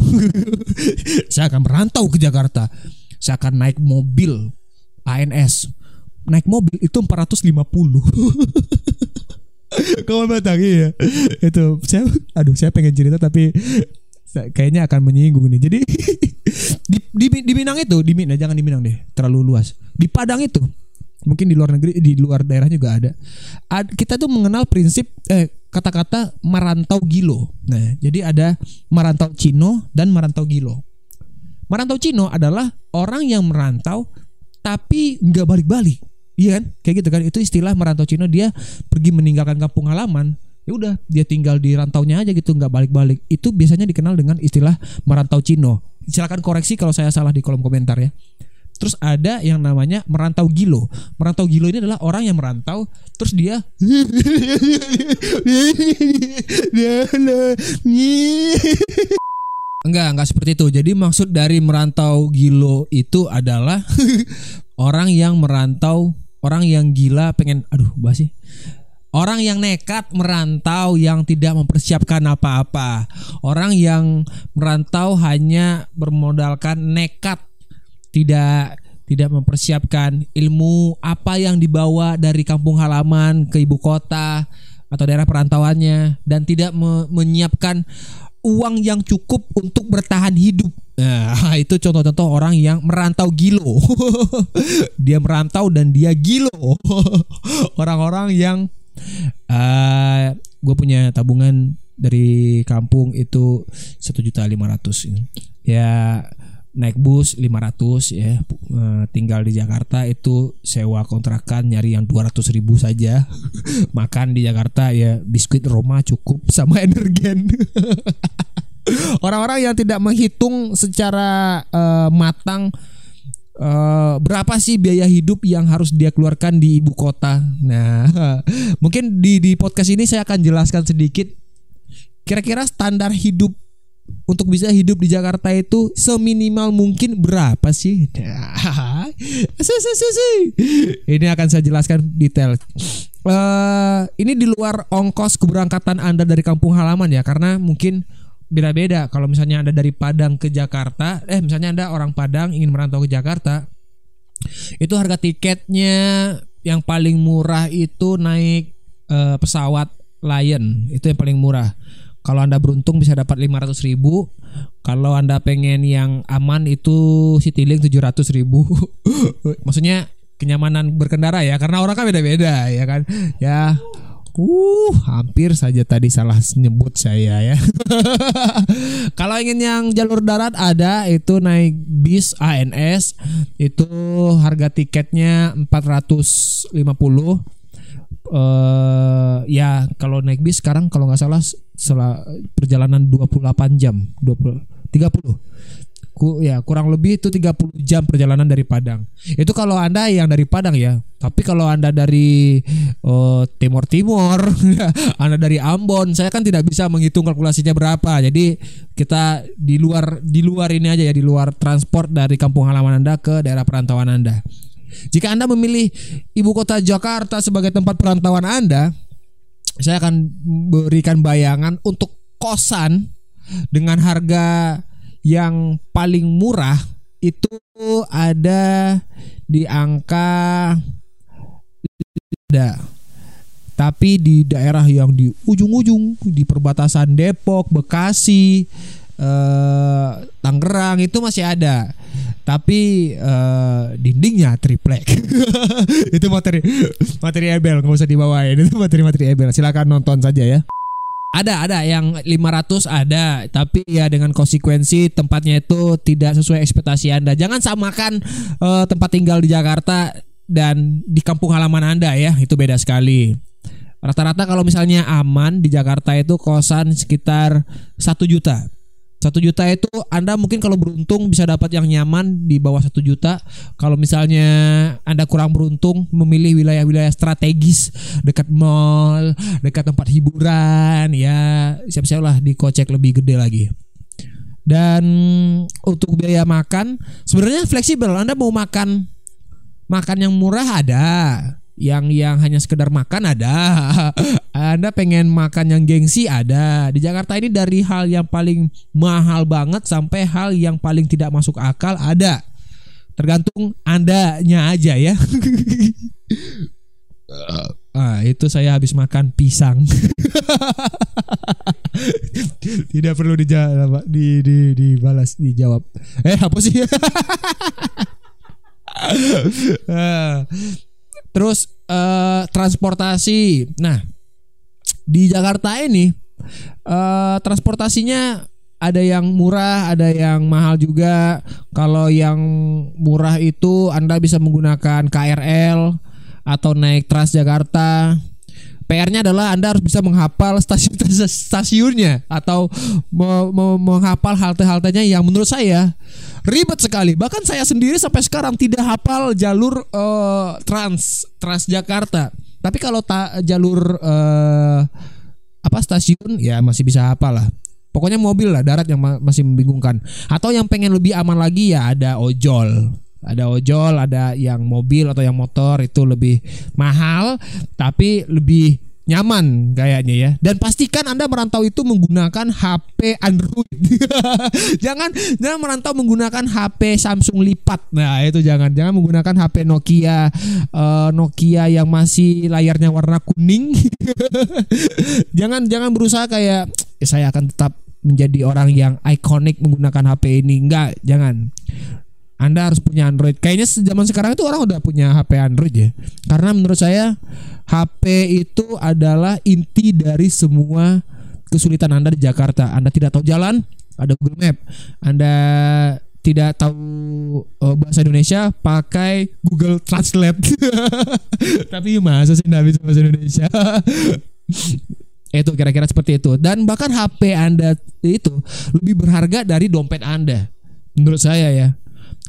saya 1.34 1.50
akan 1.50 1.66
merantau 1.66 2.06
ke 2.06 2.18
Jakarta. 2.20 2.70
Saya 3.18 3.40
akan 3.40 3.58
naik 3.58 3.82
mobil 3.82 4.54
ANS. 5.02 5.66
Naik 6.28 6.46
mobil 6.46 6.78
itu 6.78 6.94
450. 6.94 7.50
Kawan 10.06 10.30
batang 10.30 10.62
iya. 10.62 10.94
Itu 11.42 11.82
saya 11.82 12.06
aduh 12.38 12.54
saya 12.54 12.70
pengen 12.70 12.94
cerita 12.94 13.18
tapi 13.18 13.50
kayaknya 14.54 14.86
akan 14.86 15.10
menyinggung 15.10 15.50
nih. 15.50 15.60
Jadi 15.66 15.78
di, 16.90 16.98
di, 17.10 17.26
di 17.42 17.52
Minang 17.56 17.82
itu, 17.82 17.98
di 18.06 18.14
Minang 18.14 18.38
jangan 18.38 18.54
di 18.54 18.62
Minang 18.62 18.86
deh, 18.86 18.94
terlalu 19.10 19.42
luas. 19.42 19.74
Di 19.98 20.06
Padang 20.06 20.38
itu 20.38 20.62
mungkin 21.24 21.50
di 21.50 21.56
luar 21.56 21.76
negeri 21.76 21.98
di 21.98 22.12
luar 22.16 22.44
daerah 22.44 22.68
juga 22.68 22.96
ada. 22.96 23.10
Ad, 23.68 23.92
kita 23.96 24.20
tuh 24.20 24.28
mengenal 24.30 24.68
prinsip 24.68 25.08
eh 25.28 25.50
kata-kata 25.74 26.38
merantau 26.46 27.02
gilo. 27.02 27.50
Nah, 27.66 27.98
jadi 27.98 28.30
ada 28.30 28.54
merantau 28.92 29.34
Cino 29.34 29.90
dan 29.90 30.14
merantau 30.14 30.46
gilo. 30.46 30.86
Merantau 31.66 31.98
Cino 31.98 32.30
adalah 32.30 32.70
orang 32.94 33.26
yang 33.26 33.42
merantau 33.42 34.06
tapi 34.62 35.18
nggak 35.18 35.46
balik-balik. 35.48 35.98
Iya 36.38 36.60
kan? 36.60 36.64
Kayak 36.86 36.94
gitu 37.02 37.08
kan. 37.10 37.20
Itu 37.26 37.38
istilah 37.42 37.74
merantau 37.74 38.06
Cino 38.06 38.30
dia 38.30 38.54
pergi 38.86 39.10
meninggalkan 39.10 39.58
kampung 39.58 39.90
halaman. 39.90 40.38
Ya 40.64 40.72
udah, 40.72 40.94
dia 41.12 41.28
tinggal 41.28 41.60
di 41.60 41.76
rantaunya 41.76 42.24
aja 42.24 42.32
gitu, 42.32 42.56
nggak 42.56 42.72
balik-balik. 42.72 43.20
Itu 43.28 43.52
biasanya 43.52 43.84
dikenal 43.84 44.16
dengan 44.16 44.40
istilah 44.40 44.72
merantau 45.04 45.44
Cino. 45.44 45.84
Silakan 46.08 46.40
koreksi 46.40 46.80
kalau 46.80 46.94
saya 46.94 47.12
salah 47.12 47.36
di 47.36 47.44
kolom 47.44 47.60
komentar 47.60 48.00
ya. 48.00 48.08
Terus 48.78 48.98
ada 48.98 49.40
yang 49.40 49.62
namanya 49.62 50.02
merantau 50.10 50.50
gilo. 50.50 50.90
Merantau 51.16 51.46
gilo 51.46 51.70
ini 51.70 51.78
adalah 51.80 51.98
orang 52.02 52.26
yang 52.26 52.36
merantau 52.36 52.90
terus 53.14 53.30
dia 53.30 53.62
Enggak, 59.84 60.16
enggak 60.16 60.28
seperti 60.32 60.50
itu. 60.56 60.66
Jadi 60.72 60.90
maksud 60.96 61.28
dari 61.28 61.60
merantau 61.60 62.32
gilo 62.32 62.88
itu 62.88 63.28
adalah 63.28 63.84
orang 64.80 65.12
yang 65.12 65.36
merantau, 65.36 66.16
orang 66.40 66.64
yang 66.64 66.96
gila 66.96 67.36
pengen 67.36 67.68
aduh, 67.68 67.92
bahas 68.00 68.24
sih. 68.24 68.32
Orang 69.14 69.38
yang 69.38 69.62
nekat 69.62 70.10
merantau 70.10 70.98
yang 70.98 71.22
tidak 71.22 71.54
mempersiapkan 71.54 72.18
apa-apa. 72.26 73.06
Orang 73.46 73.70
yang 73.70 74.26
merantau 74.58 75.14
hanya 75.14 75.86
bermodalkan 75.94 76.74
nekat, 76.98 77.38
tidak 78.14 78.78
tidak 79.04 79.28
mempersiapkan 79.28 80.22
ilmu 80.32 80.96
apa 81.02 81.36
yang 81.36 81.58
dibawa 81.58 82.14
dari 82.14 82.46
kampung 82.46 82.78
halaman 82.78 83.44
ke 83.50 83.60
ibu 83.60 83.76
kota 83.76 84.46
atau 84.88 85.04
daerah 85.04 85.26
perantauannya 85.26 86.22
dan 86.22 86.46
tidak 86.46 86.70
me 86.70 87.10
menyiapkan 87.10 87.82
uang 88.44 88.78
yang 88.80 89.00
cukup 89.02 89.42
untuk 89.56 89.88
bertahan 89.90 90.32
hidup. 90.36 90.70
Nah, 90.94 91.56
itu 91.62 91.74
contoh-contoh 91.80 92.28
orang 92.28 92.54
yang 92.54 92.78
merantau 92.84 93.28
gilo. 93.34 93.82
dia 95.04 95.18
merantau 95.18 95.72
dan 95.72 95.90
dia 95.90 96.14
gilo. 96.14 96.78
Orang-orang 97.80 98.30
yang 98.36 98.58
uh, 99.50 100.36
gue 100.38 100.74
punya 100.76 101.10
tabungan 101.10 101.74
dari 101.98 102.62
kampung 102.68 103.10
itu 103.16 103.66
satu 103.98 104.18
juta 104.18 104.42
lima 104.46 104.66
ratus 104.66 105.06
ya 105.62 106.20
naik 106.74 106.98
bus 106.98 107.38
500 107.38 108.12
ya. 108.12 108.42
Uh, 108.68 109.06
tinggal 109.14 109.46
di 109.46 109.54
Jakarta 109.54 110.04
itu 110.04 110.58
sewa 110.60 111.06
kontrakan 111.06 111.70
nyari 111.70 111.94
yang 111.94 112.04
200 112.04 112.34
ribu 112.50 112.74
saja. 112.76 113.24
Makan 113.98 114.34
di 114.34 114.44
Jakarta 114.44 114.90
ya 114.90 115.22
biskuit 115.22 115.62
Roma 115.64 116.02
cukup 116.02 116.42
sama 116.50 116.82
energen. 116.82 117.48
Orang-orang 119.24 119.64
yang 119.64 119.74
tidak 119.78 119.96
menghitung 120.02 120.76
secara 120.76 121.64
uh, 121.72 122.12
matang 122.12 122.68
uh, 123.56 124.20
berapa 124.20 124.58
sih 124.60 124.76
biaya 124.76 125.08
hidup 125.08 125.40
yang 125.46 125.64
harus 125.70 125.94
dia 125.94 126.12
keluarkan 126.12 126.60
di 126.60 126.82
ibu 126.82 126.92
kota. 126.92 127.40
Nah, 127.64 128.10
mungkin 128.82 129.24
di 129.24 129.40
di 129.40 129.56
podcast 129.56 129.88
ini 129.88 130.04
saya 130.04 130.26
akan 130.26 130.42
jelaskan 130.42 130.84
sedikit. 130.84 131.30
Kira-kira 132.24 132.64
standar 132.64 133.12
hidup 133.12 133.52
untuk 134.24 134.48
bisa 134.48 134.72
hidup 134.72 135.00
di 135.00 135.08
Jakarta 135.12 135.52
itu 135.52 135.92
seminimal 135.92 136.72
mungkin 136.72 137.20
berapa 137.20 137.68
sih? 137.72 138.08
ini 141.16 141.26
akan 141.28 141.46
saya 141.48 141.62
jelaskan 141.64 142.00
detail. 142.16 142.56
Uh, 143.24 144.04
ini 144.20 144.36
di 144.36 144.44
luar 144.48 144.84
ongkos 144.92 145.40
keberangkatan 145.40 146.00
Anda 146.00 146.28
dari 146.28 146.44
kampung 146.44 146.76
halaman 146.76 147.08
ya, 147.12 147.24
karena 147.24 147.60
mungkin 147.60 148.04
beda-beda. 148.48 149.08
Kalau 149.12 149.28
misalnya 149.28 149.64
Anda 149.64 149.72
dari 149.72 149.92
Padang 149.92 150.40
ke 150.40 150.48
Jakarta, 150.48 151.24
eh 151.28 151.40
misalnya 151.40 151.72
Anda 151.72 151.84
orang 151.92 152.12
Padang 152.16 152.52
ingin 152.52 152.72
merantau 152.72 153.04
ke 153.04 153.08
Jakarta, 153.08 153.68
itu 154.80 154.92
harga 154.96 155.20
tiketnya 155.20 155.96
yang 156.64 156.80
paling 156.80 157.20
murah 157.20 157.68
itu 157.68 158.16
naik 158.16 158.72
uh, 159.12 159.36
pesawat 159.36 159.92
Lion, 160.24 160.88
itu 160.88 161.12
yang 161.12 161.20
paling 161.20 161.36
murah 161.36 161.76
kalau 162.24 162.40
Anda 162.40 162.56
beruntung 162.56 162.96
bisa 162.96 163.12
dapat 163.12 163.36
500 163.36 163.84
ribu. 163.84 164.32
Kalau 164.80 165.12
Anda 165.12 165.44
pengen 165.44 165.84
yang 165.84 166.24
aman 166.24 166.64
itu 166.64 167.36
Citylink 167.44 167.84
700 167.84 168.24
ribu. 168.32 168.64
Maksudnya 169.68 170.08
kenyamanan 170.40 170.96
berkendara 170.96 171.44
ya. 171.44 171.60
Karena 171.60 171.84
orang 171.84 171.92
kan 171.92 172.08
beda-beda 172.08 172.72
ya 172.72 172.84
kan. 172.88 173.04
Ya 173.36 173.76
Uh, 174.34 174.90
hampir 175.06 175.54
saja 175.54 175.86
tadi 175.86 176.10
salah 176.10 176.34
nyebut 176.58 176.98
saya 176.98 177.38
ya. 177.38 177.56
Kalau 179.18 179.38
ingin 179.38 179.62
yang 179.62 179.82
jalur 179.94 180.18
darat 180.26 180.50
ada 180.58 181.06
itu 181.06 181.38
naik 181.38 181.78
bis 181.86 182.34
ANS 182.42 183.14
itu 183.62 183.86
harga 184.42 184.74
tiketnya 184.74 185.54
450 185.70 186.74
uh, 188.32 189.44
ya 189.50 189.88
kalau 190.00 190.24
naik 190.24 190.40
bis 190.40 190.62
sekarang 190.62 190.88
kalau 190.88 191.10
nggak 191.10 191.20
salah 191.20 191.42
setelah 191.74 192.22
perjalanan 192.54 193.10
28 193.10 193.76
jam 193.80 194.14
20 194.22 194.64
30 194.94 195.34
ku 196.14 196.38
ya 196.38 196.62
kurang 196.62 196.88
lebih 196.94 197.18
itu 197.18 197.26
30 197.26 197.74
jam 197.82 198.06
perjalanan 198.06 198.46
dari 198.46 198.62
Padang. 198.62 199.02
Itu 199.34 199.50
kalau 199.50 199.74
Anda 199.74 200.06
yang 200.06 200.30
dari 200.30 200.46
Padang 200.46 200.78
ya. 200.78 201.02
Tapi 201.18 201.40
kalau 201.42 201.66
Anda 201.66 201.90
dari 201.90 202.62
uh, 203.02 203.42
Timur 203.58 203.82
Timur, 203.90 204.38
Anda 205.22 205.36
dari 205.40 205.58
Ambon, 205.58 206.14
saya 206.14 206.30
kan 206.30 206.46
tidak 206.46 206.70
bisa 206.70 206.86
menghitung 206.86 207.26
kalkulasinya 207.26 207.74
berapa. 207.74 208.22
Jadi 208.30 208.54
kita 208.94 209.42
di 209.58 209.80
luar 209.82 210.22
di 210.22 210.46
luar 210.46 210.70
ini 210.70 210.86
aja 210.86 211.02
ya, 211.02 211.10
di 211.10 211.24
luar 211.24 211.50
transport 211.50 212.14
dari 212.14 212.38
kampung 212.38 212.70
halaman 212.70 213.02
Anda 213.02 213.18
ke 213.18 213.42
daerah 213.42 213.66
perantauan 213.66 214.06
Anda. 214.06 214.38
Jika 215.10 215.32
Anda 215.32 215.48
memilih 215.50 215.90
ibu 216.34 216.50
kota 216.54 216.78
Jakarta 216.78 217.38
sebagai 217.40 217.70
tempat 217.70 217.98
perantauan 217.98 218.44
Anda, 218.44 218.90
saya 219.78 219.98
akan 219.98 220.30
berikan 220.70 221.20
bayangan 221.20 221.82
untuk 221.82 222.14
kosan 222.38 223.10
dengan 223.72 224.00
harga 224.00 224.80
yang 225.24 225.80
paling 225.90 226.28
murah 226.28 226.76
itu 227.24 227.56
ada 228.12 229.00
di 229.48 229.64
angka 229.64 230.76
ada 232.52 232.76
tapi 233.74 234.22
di 234.22 234.46
daerah 234.46 234.86
yang 234.86 235.10
di 235.10 235.34
ujung-ujung 235.42 236.14
di 236.22 236.46
perbatasan 236.46 237.18
Depok, 237.18 237.66
Bekasi, 237.74 238.70
eh, 239.18 240.10
Tangerang 240.38 241.02
itu 241.02 241.18
masih 241.18 241.42
ada 241.42 241.90
tapi 242.44 243.12
uh, 243.16 243.96
dindingnya 243.96 244.60
triplek. 244.60 245.08
Itu 246.16 246.28
materi 246.28 246.60
materi 247.18 247.48
Ebel 247.48 247.80
nggak 247.80 247.96
usah 247.96 248.08
dibawain. 248.08 248.60
Itu 248.60 248.76
materi 248.76 249.00
materi 249.00 249.32
Ebel 249.32 249.50
silakan 249.50 249.88
nonton 249.88 250.20
saja 250.20 250.44
ya. 250.44 250.60
Ada 251.34 251.66
ada 251.66 251.78
yang 251.82 252.14
500 252.20 252.84
ada. 252.86 253.48
Tapi 253.48 253.82
ya 253.88 254.06
dengan 254.12 254.30
konsekuensi 254.30 255.10
tempatnya 255.10 255.64
itu 255.64 255.96
tidak 256.04 256.38
sesuai 256.38 256.62
ekspektasi 256.62 257.10
Anda. 257.10 257.32
Jangan 257.32 257.64
samakan 257.64 258.20
uh, 258.60 258.84
tempat 258.86 259.08
tinggal 259.10 259.40
di 259.40 259.50
Jakarta 259.50 260.14
dan 260.44 261.00
di 261.08 261.24
kampung 261.24 261.50
halaman 261.56 261.96
Anda 261.96 262.12
ya. 262.14 262.36
Itu 262.36 262.60
beda 262.60 262.76
sekali. 262.76 263.34
Rata-rata 264.04 264.44
kalau 264.44 264.68
misalnya 264.68 265.08
aman 265.08 265.64
di 265.64 265.72
Jakarta 265.72 266.12
itu 266.12 266.36
kosan 266.36 266.92
sekitar 266.92 267.64
satu 267.96 268.28
juta 268.28 268.68
satu 269.24 269.40
juta 269.40 269.64
itu 269.64 269.88
Anda 270.12 270.36
mungkin 270.36 270.60
kalau 270.60 270.76
beruntung 270.76 271.32
bisa 271.32 271.48
dapat 271.48 271.72
yang 271.72 271.88
nyaman 271.88 272.44
di 272.44 272.60
bawah 272.60 272.84
satu 272.84 273.00
juta. 273.00 273.40
Kalau 273.80 273.96
misalnya 273.96 274.44
Anda 275.08 275.24
kurang 275.24 275.56
beruntung 275.56 276.04
memilih 276.12 276.60
wilayah-wilayah 276.60 277.08
strategis 277.08 277.88
dekat 278.20 278.52
mall, 278.52 279.32
dekat 279.64 279.88
tempat 279.88 280.12
hiburan, 280.12 281.16
ya 281.16 281.72
siap-siap 281.88 282.20
lah 282.20 282.36
dikocek 282.44 282.92
lebih 282.92 283.24
gede 283.24 283.34
lagi. 283.40 283.64
Dan 284.64 285.04
untuk 285.84 286.20
biaya 286.20 286.44
makan 286.44 287.00
sebenarnya 287.24 287.64
fleksibel. 287.64 288.12
Anda 288.12 288.36
mau 288.36 288.52
makan 288.52 289.08
makan 289.88 290.16
yang 290.20 290.32
murah 290.36 290.84
ada, 290.84 291.04
yang 291.74 292.06
yang 292.10 292.38
hanya 292.38 292.58
sekedar 292.62 292.90
makan 292.90 293.34
ada. 293.34 293.54
Anda 294.54 294.94
pengen 294.94 295.30
makan 295.30 295.74
yang 295.74 295.82
gengsi? 295.86 296.30
Ada. 296.30 296.94
Di 296.94 297.02
Jakarta 297.02 297.34
ini 297.38 297.50
dari 297.50 297.82
hal 297.82 298.06
yang 298.06 298.26
paling 298.26 298.70
mahal 298.94 299.42
banget 299.46 299.82
sampai 299.86 300.22
hal 300.26 300.54
yang 300.54 300.78
paling 300.78 301.06
tidak 301.10 301.34
masuk 301.34 301.58
akal 301.58 301.98
ada. 301.98 302.42
Tergantung 303.14 303.74
andanya 303.86 304.74
aja 304.74 304.94
ya. 304.98 305.14
Ah 307.94 308.26
itu 308.26 308.50
saya 308.50 308.74
habis 308.74 308.90
makan 308.90 309.30
pisang. 309.30 309.82
Tidak 312.90 313.14
perlu 313.14 313.38
dijawab 313.38 314.02
di 314.10 314.42
di 314.42 314.74
dibalas 314.74 315.38
dijawab. 315.38 315.82
Eh 316.26 316.34
apa 316.34 316.58
sih? 316.58 316.82
Ah. 319.86 320.42
Terus 321.34 321.66
uh, 321.90 322.46
transportasi. 322.54 323.74
Nah, 323.82 323.98
di 325.02 325.28
Jakarta 325.28 325.82
ini 325.82 326.14
uh, 326.86 327.36
transportasinya 327.42 328.46
ada 328.78 329.00
yang 329.00 329.24
murah, 329.24 329.96
ada 329.96 330.12
yang 330.12 330.44
mahal 330.44 330.76
juga. 330.76 331.40
Kalau 331.72 332.12
yang 332.12 332.38
murah 332.94 333.40
itu 333.40 333.88
Anda 333.90 334.20
bisa 334.20 334.36
menggunakan 334.36 335.08
KRL 335.08 335.96
atau 336.44 336.70
naik 336.76 337.08
Transjakarta. 337.08 338.20
PR-nya 338.84 339.24
adalah 339.24 339.56
Anda 339.56 339.72
harus 339.72 339.80
bisa 339.80 340.04
menghafal 340.04 340.60
stasiun 340.60 340.92
stasiunnya 341.24 342.20
atau 342.28 342.68
menghafal 343.80 344.36
halte-haltenya 344.36 345.00
yang 345.08 345.24
menurut 345.24 345.48
saya 345.48 345.96
ribet 346.44 346.78
sekali. 346.80 347.16
Bahkan 347.16 347.42
saya 347.48 347.64
sendiri 347.64 347.96
sampai 347.96 348.20
sekarang 348.22 348.54
tidak 348.54 348.84
hafal 348.84 349.32
jalur 349.32 349.82
eh, 349.88 350.50
Trans 350.62 351.24
Trans 351.40 351.64
Jakarta. 351.66 352.30
Tapi 352.60 352.78
kalau 352.80 353.00
ta- 353.04 353.40
jalur 353.44 353.96
eh, 354.00 354.80
apa 355.64 355.78
stasiun 355.80 356.36
ya 356.38 356.60
masih 356.60 356.84
bisa 356.84 357.12
hafal 357.12 357.40
lah. 357.40 357.48
Pokoknya 357.94 358.18
mobil 358.18 358.50
lah 358.50 358.60
darat 358.60 358.84
yang 358.84 359.00
ma- 359.00 359.22
masih 359.22 359.46
membingungkan. 359.46 360.02
Atau 360.28 360.52
yang 360.52 360.68
pengen 360.68 360.92
lebih 360.92 361.16
aman 361.16 361.40
lagi 361.40 361.72
ya 361.72 361.94
ada 361.96 362.20
ojol. 362.20 362.92
Ada 363.24 363.48
ojol, 363.48 363.96
ada 363.96 364.36
yang 364.36 364.60
mobil 364.68 365.08
atau 365.08 365.24
yang 365.24 365.32
motor 365.32 365.80
itu 365.80 366.04
lebih 366.04 366.44
mahal 366.76 367.40
tapi 367.72 368.20
lebih 368.28 368.83
nyaman 369.04 369.76
kayaknya 369.76 370.14
ya. 370.14 370.30
Dan 370.40 370.56
pastikan 370.56 371.04
Anda 371.04 371.28
merantau 371.28 371.60
itu 371.60 371.84
menggunakan 371.84 372.48
HP 372.48 373.20
Android. 373.20 373.68
jangan 374.84 375.12
jangan 375.36 375.58
merantau 375.60 375.92
menggunakan 375.92 376.44
HP 376.48 376.96
Samsung 376.96 377.44
lipat. 377.44 377.84
Nah, 377.92 378.24
itu 378.24 378.40
jangan 378.40 378.72
jangan 378.72 378.96
menggunakan 378.96 379.34
HP 379.36 379.68
Nokia 379.68 380.32
eh, 380.72 381.08
Nokia 381.12 381.68
yang 381.68 381.88
masih 381.88 382.48
layarnya 382.48 382.88
warna 382.88 383.20
kuning. 383.20 383.76
jangan 385.38 385.68
jangan 385.68 385.92
berusaha 385.92 386.24
kayak 386.24 386.72
"Eh, 387.00 387.08
saya 387.08 387.28
akan 387.28 387.52
tetap 387.52 387.76
menjadi 388.04 388.44
orang 388.44 388.68
yang 388.72 388.92
ikonik 389.04 389.60
menggunakan 389.64 390.16
HP 390.16 390.44
ini. 390.44 390.60
Enggak, 390.60 391.00
jangan. 391.00 391.52
Anda 392.34 392.66
harus 392.70 392.82
punya 392.82 393.06
Android. 393.06 393.38
Kayaknya 393.38 393.66
zaman 393.94 394.04
sekarang 394.10 394.34
itu 394.34 394.42
orang 394.42 394.66
udah 394.66 394.78
punya 394.82 395.14
HP 395.14 395.38
Android 395.38 395.74
ya. 395.74 395.88
Karena 396.26 396.50
menurut 396.50 396.78
saya 396.78 397.14
HP 397.70 398.04
itu 398.44 398.74
adalah 398.82 399.38
inti 399.46 399.94
dari 399.94 400.26
semua 400.28 401.00
kesulitan 401.48 401.94
Anda 401.94 402.10
di 402.10 402.20
Jakarta. 402.20 402.74
Anda 402.74 402.90
tidak 402.90 403.14
tahu 403.14 403.22
jalan, 403.22 403.62
ada 403.94 404.12
Google 404.18 404.38
Map. 404.42 404.56
Anda 404.98 405.34
tidak 406.24 406.56
tahu 406.58 406.82
eh, 407.44 407.74
bahasa 407.78 408.00
Indonesia, 408.02 408.50
pakai 408.50 409.30
Google 409.44 409.78
Translate. 409.78 410.40
Tapi 411.72 412.00
masa 412.02 412.34
sih 412.34 412.42
nggak 412.42 412.64
bisa 412.66 412.78
bahasa 412.82 413.00
Indonesia? 413.04 413.46
itu 415.34 415.50
kira-kira 415.54 415.86
seperti 415.86 416.18
itu. 416.18 416.34
Dan 416.40 416.66
bahkan 416.66 416.90
HP 416.90 417.30
Anda 417.36 417.78
itu 418.02 418.42
lebih 418.74 419.06
berharga 419.06 419.46
dari 419.46 419.70
dompet 419.70 420.02
Anda. 420.02 420.50
Menurut 420.94 421.22
saya 421.22 421.50
ya 421.50 421.68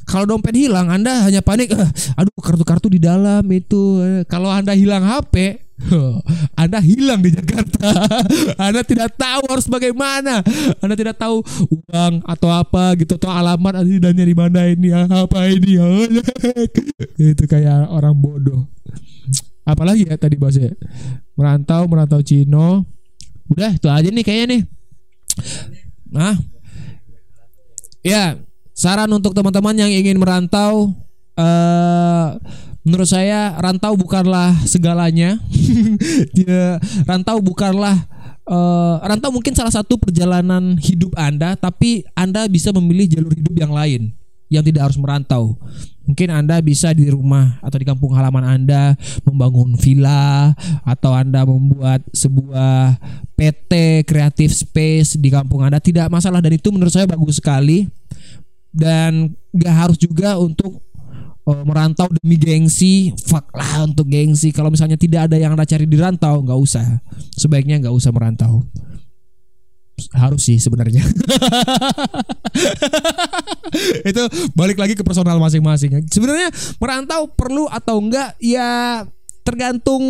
kalau 0.06 0.26
dompet 0.30 0.54
hilang 0.54 0.88
Anda 0.88 1.26
hanya 1.26 1.42
panik 1.42 1.74
"Ah, 1.74 1.90
aduh 2.22 2.34
kartu-kartu 2.40 2.88
di 2.94 3.02
dalam 3.02 3.44
itu. 3.50 4.00
Eh, 4.02 4.24
kalau 4.30 4.48
Anda 4.54 4.78
hilang 4.78 5.02
HP 5.02 5.66
Anda 6.62 6.80
hilang 6.80 7.20
di 7.20 7.36
Jakarta. 7.36 7.92
Anda 8.66 8.82
tidak 8.88 9.20
tahu 9.20 9.44
harus 9.52 9.68
bagaimana. 9.68 10.40
Anda 10.80 10.96
tidak 10.96 11.20
tahu 11.20 11.44
uang 11.44 12.24
atau 12.24 12.50
apa 12.52 12.96
gitu 12.96 13.20
atau 13.20 13.32
alamat 13.32 13.84
Anda 13.84 14.12
dan 14.12 14.16
di 14.16 14.36
mana 14.36 14.72
ini 14.72 14.90
apa 14.96 15.52
ini. 15.52 15.76
Itu 17.36 17.44
kayak 17.46 17.92
orang 17.92 18.16
bodoh. 18.16 18.72
Apalagi 19.66 20.06
ya 20.06 20.16
tadi 20.16 20.38
bahasnya 20.38 20.78
merantau 21.36 21.90
merantau 21.90 22.22
Cino. 22.22 22.86
Udah 23.46 23.74
itu 23.78 23.86
aja 23.90 24.10
nih 24.10 24.26
kayaknya 24.26 24.46
nih. 24.50 24.62
Nah 26.10 26.38
ya 28.06 28.38
saran 28.76 29.08
untuk 29.10 29.32
teman-teman 29.32 29.74
yang 29.80 29.90
ingin 29.90 30.20
merantau 30.20 30.92
eh 31.40 32.30
menurut 32.86 33.10
saya 33.10 33.58
rantau 33.58 33.98
bukanlah 33.98 34.54
segalanya. 34.70 35.42
Rantau 37.10 37.42
bukanlah 37.42 37.98
eh, 38.46 38.96
rantau 39.02 39.34
mungkin 39.34 39.58
salah 39.58 39.74
satu 39.74 39.98
perjalanan 39.98 40.78
hidup 40.78 41.18
anda 41.18 41.58
tapi 41.58 42.06
anda 42.14 42.46
bisa 42.46 42.70
memilih 42.70 43.10
jalur 43.10 43.34
hidup 43.34 43.58
yang 43.58 43.74
lain 43.74 44.14
yang 44.54 44.62
tidak 44.62 44.86
harus 44.86 45.02
merantau. 45.02 45.58
Mungkin 46.06 46.30
anda 46.30 46.62
bisa 46.62 46.94
di 46.94 47.10
rumah 47.10 47.58
atau 47.66 47.82
di 47.82 47.86
kampung 47.90 48.14
halaman 48.14 48.46
anda 48.46 48.94
membangun 49.26 49.74
villa 49.74 50.54
atau 50.86 51.18
anda 51.18 51.42
membuat 51.42 52.06
sebuah 52.14 53.02
PT 53.34 54.06
creative 54.06 54.54
space 54.54 55.18
di 55.18 55.34
kampung 55.34 55.66
anda. 55.66 55.82
Tidak 55.82 56.06
masalah. 56.14 56.46
Dan 56.46 56.62
itu 56.62 56.70
menurut 56.70 56.94
saya 56.94 57.10
bagus 57.10 57.42
sekali 57.42 57.90
dan 58.76 59.32
gak 59.56 59.76
harus 59.88 59.98
juga 59.98 60.36
untuk 60.36 60.84
eh, 61.48 61.64
merantau 61.64 62.12
demi 62.12 62.36
gengsi. 62.36 63.16
Fuck 63.16 63.56
lah 63.56 63.88
untuk 63.88 64.12
gengsi. 64.12 64.52
Kalau 64.52 64.68
misalnya 64.68 65.00
tidak 65.00 65.32
ada 65.32 65.40
yang 65.40 65.56
anda 65.56 65.64
cari 65.64 65.88
di 65.88 65.96
rantau 65.96 66.44
nggak 66.44 66.60
usah. 66.60 67.00
Sebaiknya 67.40 67.80
nggak 67.80 67.96
usah 67.96 68.12
merantau. 68.12 68.68
Harus 70.12 70.44
sih 70.52 70.60
sebenarnya. 70.60 71.08
Itu 74.12 74.24
balik 74.52 74.76
lagi 74.76 74.92
ke 74.92 75.08
personal 75.08 75.40
masing-masing. 75.40 76.04
Sebenarnya 76.12 76.52
merantau 76.84 77.32
perlu 77.32 77.72
atau 77.72 78.04
enggak 78.04 78.36
ya 78.44 79.02
tergantung 79.48 80.04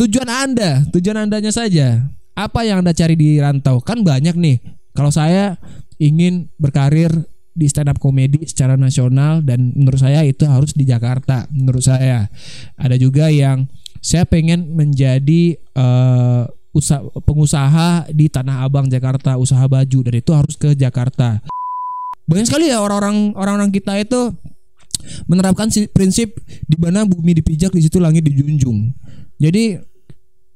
tujuan 0.00 0.28
anda. 0.28 0.80
Tujuan 0.88 1.28
andanya 1.28 1.52
saja. 1.52 2.00
Apa 2.32 2.64
yang 2.64 2.80
anda 2.80 2.96
cari 2.96 3.12
di 3.12 3.36
rantau? 3.36 3.84
Kan 3.84 4.00
banyak 4.00 4.40
nih. 4.40 4.56
Kalau 4.96 5.12
saya 5.12 5.60
ingin 6.00 6.48
berkarir 6.56 7.12
di 7.52 7.68
stand 7.68 7.92
up 7.92 8.00
comedy 8.00 8.48
secara 8.48 8.80
nasional 8.80 9.44
dan 9.44 9.76
menurut 9.76 10.00
saya 10.00 10.24
itu 10.24 10.48
harus 10.48 10.72
di 10.72 10.88
Jakarta 10.88 11.44
menurut 11.52 11.84
saya. 11.84 12.32
Ada 12.80 12.96
juga 12.96 13.28
yang 13.28 13.68
saya 14.00 14.24
pengen 14.24 14.72
menjadi 14.72 15.56
eh, 15.56 16.42
usaha 16.72 17.04
pengusaha 17.22 18.08
di 18.10 18.32
Tanah 18.32 18.64
Abang 18.64 18.88
Jakarta 18.88 19.36
usaha 19.36 19.62
baju 19.68 19.98
dan 20.08 20.14
itu 20.16 20.32
harus 20.32 20.56
ke 20.56 20.72
Jakarta. 20.72 21.44
Banyak 22.24 22.48
sekali 22.48 22.72
ya 22.72 22.80
orang-orang 22.80 23.36
orang-orang 23.36 23.70
kita 23.70 24.00
itu 24.00 24.32
menerapkan 25.28 25.68
si- 25.68 25.90
prinsip 25.90 26.32
di 26.64 26.76
mana 26.80 27.04
bumi 27.04 27.36
dipijak 27.36 27.74
di 27.76 27.82
situ 27.84 28.00
langit 28.00 28.24
dijunjung. 28.24 28.94
Jadi 29.36 29.76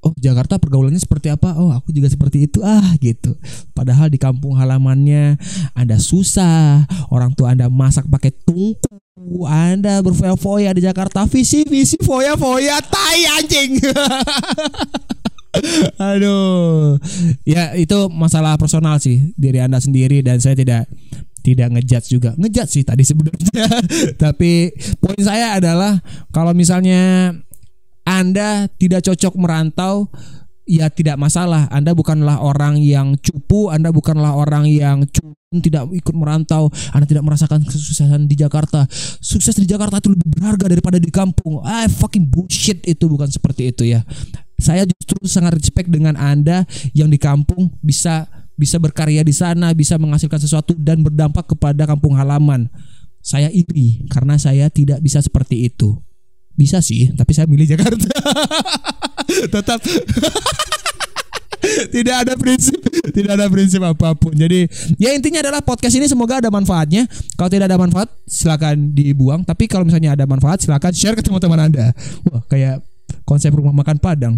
oh 0.07 0.13
Jakarta 0.15 0.63
pergaulannya 0.63 1.03
seperti 1.03 1.35
apa? 1.35 1.59
Oh 1.59 1.75
aku 1.75 1.91
juga 1.91 2.07
seperti 2.07 2.47
itu. 2.47 2.63
Ah 2.63 2.95
gitu. 3.03 3.35
Padahal 3.75 4.07
di 4.07 4.19
kampung 4.23 4.55
halamannya 4.55 5.35
anda 5.75 5.99
susah 5.99 6.87
orang 7.11 7.35
tua 7.35 7.59
anda 7.59 7.67
masak 7.67 8.07
pakai 8.07 8.31
tungku 8.31 9.43
anda 9.49 9.99
berfoya-foya 10.07 10.71
di 10.71 10.87
Jakarta. 10.87 11.27
Visi 11.27 11.67
visi 11.67 11.99
foya 11.99 12.39
foya 12.39 12.79
tai 12.87 13.23
anjing. 13.43 13.83
Aduh. 16.13 17.01
Ya 17.43 17.75
itu 17.75 18.13
masalah 18.13 18.61
personal 18.61 19.01
sih 19.01 19.33
diri 19.35 19.59
anda 19.59 19.81
sendiri 19.81 20.21
dan 20.23 20.39
saya 20.39 20.55
tidak 20.55 20.87
tidak 21.47 21.69
ngejudge 21.79 22.09
juga. 22.11 22.35
Ngejudge 22.35 22.73
sih 22.75 22.85
tadi 22.85 23.07
sebenarnya. 23.07 23.67
Tapi 24.23 24.75
poin 24.99 25.21
saya 25.23 25.55
adalah 25.55 26.03
kalau 26.35 26.51
misalnya 26.51 27.31
anda 28.07 28.71
tidak 28.79 29.03
cocok 29.03 29.35
merantau 29.35 30.07
ya 30.67 30.87
tidak 30.91 31.19
masalah. 31.19 31.67
Anda 31.75 31.91
bukanlah 31.91 32.39
orang 32.39 32.79
yang 32.79 33.19
cupu 33.19 33.67
Anda 33.71 33.91
bukanlah 33.91 34.35
orang 34.39 34.71
yang 34.71 35.07
cu- 35.11 35.35
tidak 35.59 35.91
ikut 35.91 36.15
merantau. 36.15 36.71
Anda 36.95 37.07
tidak 37.07 37.27
merasakan 37.27 37.67
kesuksesan 37.67 38.31
di 38.31 38.39
Jakarta. 38.39 38.87
Sukses 39.19 39.59
di 39.59 39.67
Jakarta 39.67 39.99
itu 39.99 40.15
lebih 40.15 40.39
berharga 40.39 40.71
daripada 40.71 41.03
di 41.03 41.11
kampung. 41.11 41.63
Ah 41.67 41.91
fucking 41.91 42.31
bullshit. 42.31 42.79
Itu 42.87 43.11
bukan 43.11 43.27
seperti 43.27 43.75
itu 43.75 43.83
ya. 43.83 44.07
Saya 44.63 44.87
justru 44.87 45.19
sangat 45.27 45.59
respect 45.59 45.91
dengan 45.91 46.15
Anda 46.15 46.63
yang 46.95 47.11
di 47.11 47.19
kampung 47.19 47.75
bisa 47.83 48.31
bisa 48.57 48.81
berkarya 48.81 49.21
di 49.21 49.37
sana 49.37 49.75
bisa 49.77 50.01
menghasilkan 50.01 50.41
sesuatu 50.41 50.73
dan 50.79 51.03
berdampak 51.03 51.51
kepada 51.51 51.91
kampung 51.91 52.15
halaman. 52.15 52.71
Saya 53.19 53.51
iri 53.51 54.07
karena 54.07 54.39
saya 54.39 54.71
tidak 54.71 55.03
bisa 55.03 55.19
seperti 55.19 55.67
itu 55.67 55.99
bisa 56.57 56.81
sih 56.81 57.13
tapi 57.13 57.37
saya 57.37 57.47
milih 57.47 57.69
Jakarta. 57.69 58.11
Tetap. 59.55 59.81
Tidak 61.67 62.15
ada 62.15 62.39
prinsip 62.39 62.79
tidak 63.17 63.33
ada 63.41 63.47
prinsip 63.49 63.81
apa 63.81 64.13
pun. 64.13 64.37
Jadi 64.37 64.69
ya 65.01 65.17
intinya 65.17 65.41
adalah 65.41 65.65
podcast 65.65 65.97
ini 65.97 66.05
semoga 66.05 66.39
ada 66.39 66.53
manfaatnya. 66.53 67.09
Kalau 67.35 67.49
tidak 67.49 67.73
ada 67.73 67.79
manfaat 67.81 68.09
silakan 68.29 68.93
dibuang. 68.93 69.41
Tapi 69.43 69.65
kalau 69.71 69.89
misalnya 69.89 70.13
ada 70.13 70.29
manfaat 70.29 70.61
silakan 70.61 70.93
share 70.93 71.17
ke 71.17 71.25
teman-teman 71.25 71.73
anda. 71.73 71.97
Wah 72.29 72.45
kayak 72.47 72.85
konsep 73.25 73.51
rumah 73.57 73.73
makan 73.73 73.97
padang. 73.97 74.37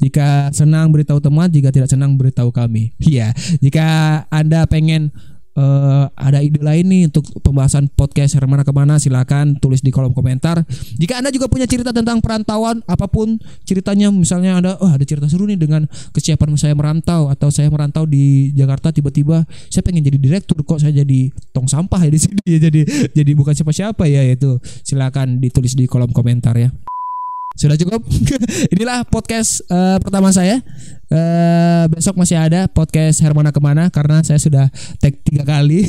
Jika 0.00 0.48
senang 0.56 0.88
beritahu 0.90 1.20
teman 1.20 1.52
jika 1.52 1.70
tidak 1.70 1.92
senang 1.92 2.18
beritahu 2.18 2.50
kami. 2.50 2.96
Iya 2.98 3.30
jika 3.62 3.86
anda 4.32 4.64
pengen 4.66 5.14
eh, 5.56 6.04
ada 6.10 6.38
ide 6.44 6.60
lain 6.60 6.86
nih 6.86 7.02
untuk 7.10 7.26
pembahasan 7.42 7.88
podcast 7.92 8.36
Hermana 8.36 8.62
ke 8.62 8.72
mana? 8.74 8.98
Silakan 9.00 9.58
tulis 9.58 9.80
di 9.80 9.90
kolom 9.94 10.12
komentar. 10.12 10.62
Jika 10.98 11.18
anda 11.18 11.32
juga 11.32 11.48
punya 11.48 11.64
cerita 11.64 11.90
tentang 11.94 12.18
perantauan 12.20 12.82
apa 12.86 13.06
pun 13.08 13.38
ceritanya 13.64 14.12
misalnya 14.12 14.60
ada 14.60 14.72
oh 14.82 14.90
ada 14.90 15.02
cerita 15.06 15.26
seru 15.26 15.48
nih 15.48 15.58
dengan 15.58 15.86
kesiapan 16.12 16.54
saya 16.58 16.74
merantau 16.74 17.30
atau 17.30 17.48
saya 17.48 17.70
merantau 17.70 18.04
di 18.04 18.50
Jakarta 18.52 18.90
tiba-tiba 18.90 19.46
saya 19.72 19.82
pengen 19.86 20.04
jadi 20.04 20.18
direktur 20.18 20.60
kok 20.62 20.82
saya 20.82 20.92
jadi 21.02 21.30
tong 21.54 21.70
sampah 21.70 22.02
ya 22.06 22.10
di 22.10 22.20
sini 22.20 22.40
ya 22.44 22.58
jadi 22.70 22.80
jadi 23.14 23.32
bukan 23.38 23.54
siapa-siapa 23.54 24.04
ya 24.10 24.26
itu. 24.26 24.58
Silakan 24.84 25.38
ditulis 25.38 25.78
di 25.78 25.86
kolom 25.86 26.10
komentar 26.10 26.58
ya 26.58 26.70
sudah 27.60 27.76
cukup 27.76 28.00
inilah 28.74 29.04
podcast 29.04 29.60
eh, 29.68 30.00
pertama 30.00 30.32
saya 30.32 30.64
Eh, 31.10 31.84
besok 31.90 32.14
masih 32.22 32.38
ada 32.38 32.70
podcast 32.70 33.18
Hermana 33.18 33.50
ke 33.50 33.58
mana 33.58 33.90
karena 33.90 34.22
saya 34.22 34.38
sudah 34.38 34.70
tag 35.02 35.18
tiga 35.26 35.42
kali 35.42 35.82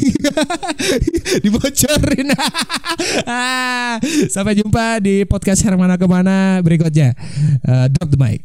dibocorin. 1.45 2.33
Ah, 3.29 4.01
Sampai 4.33 4.57
jumpa 4.57 4.97
di 4.97 5.21
podcast 5.29 5.61
Hermana 5.61 5.93
ke 6.01 6.09
mana 6.09 6.57
berikutnya. 6.65 7.13
Eh, 7.61 7.85
drop 7.93 8.09
the 8.09 8.17
mic. 8.17 8.41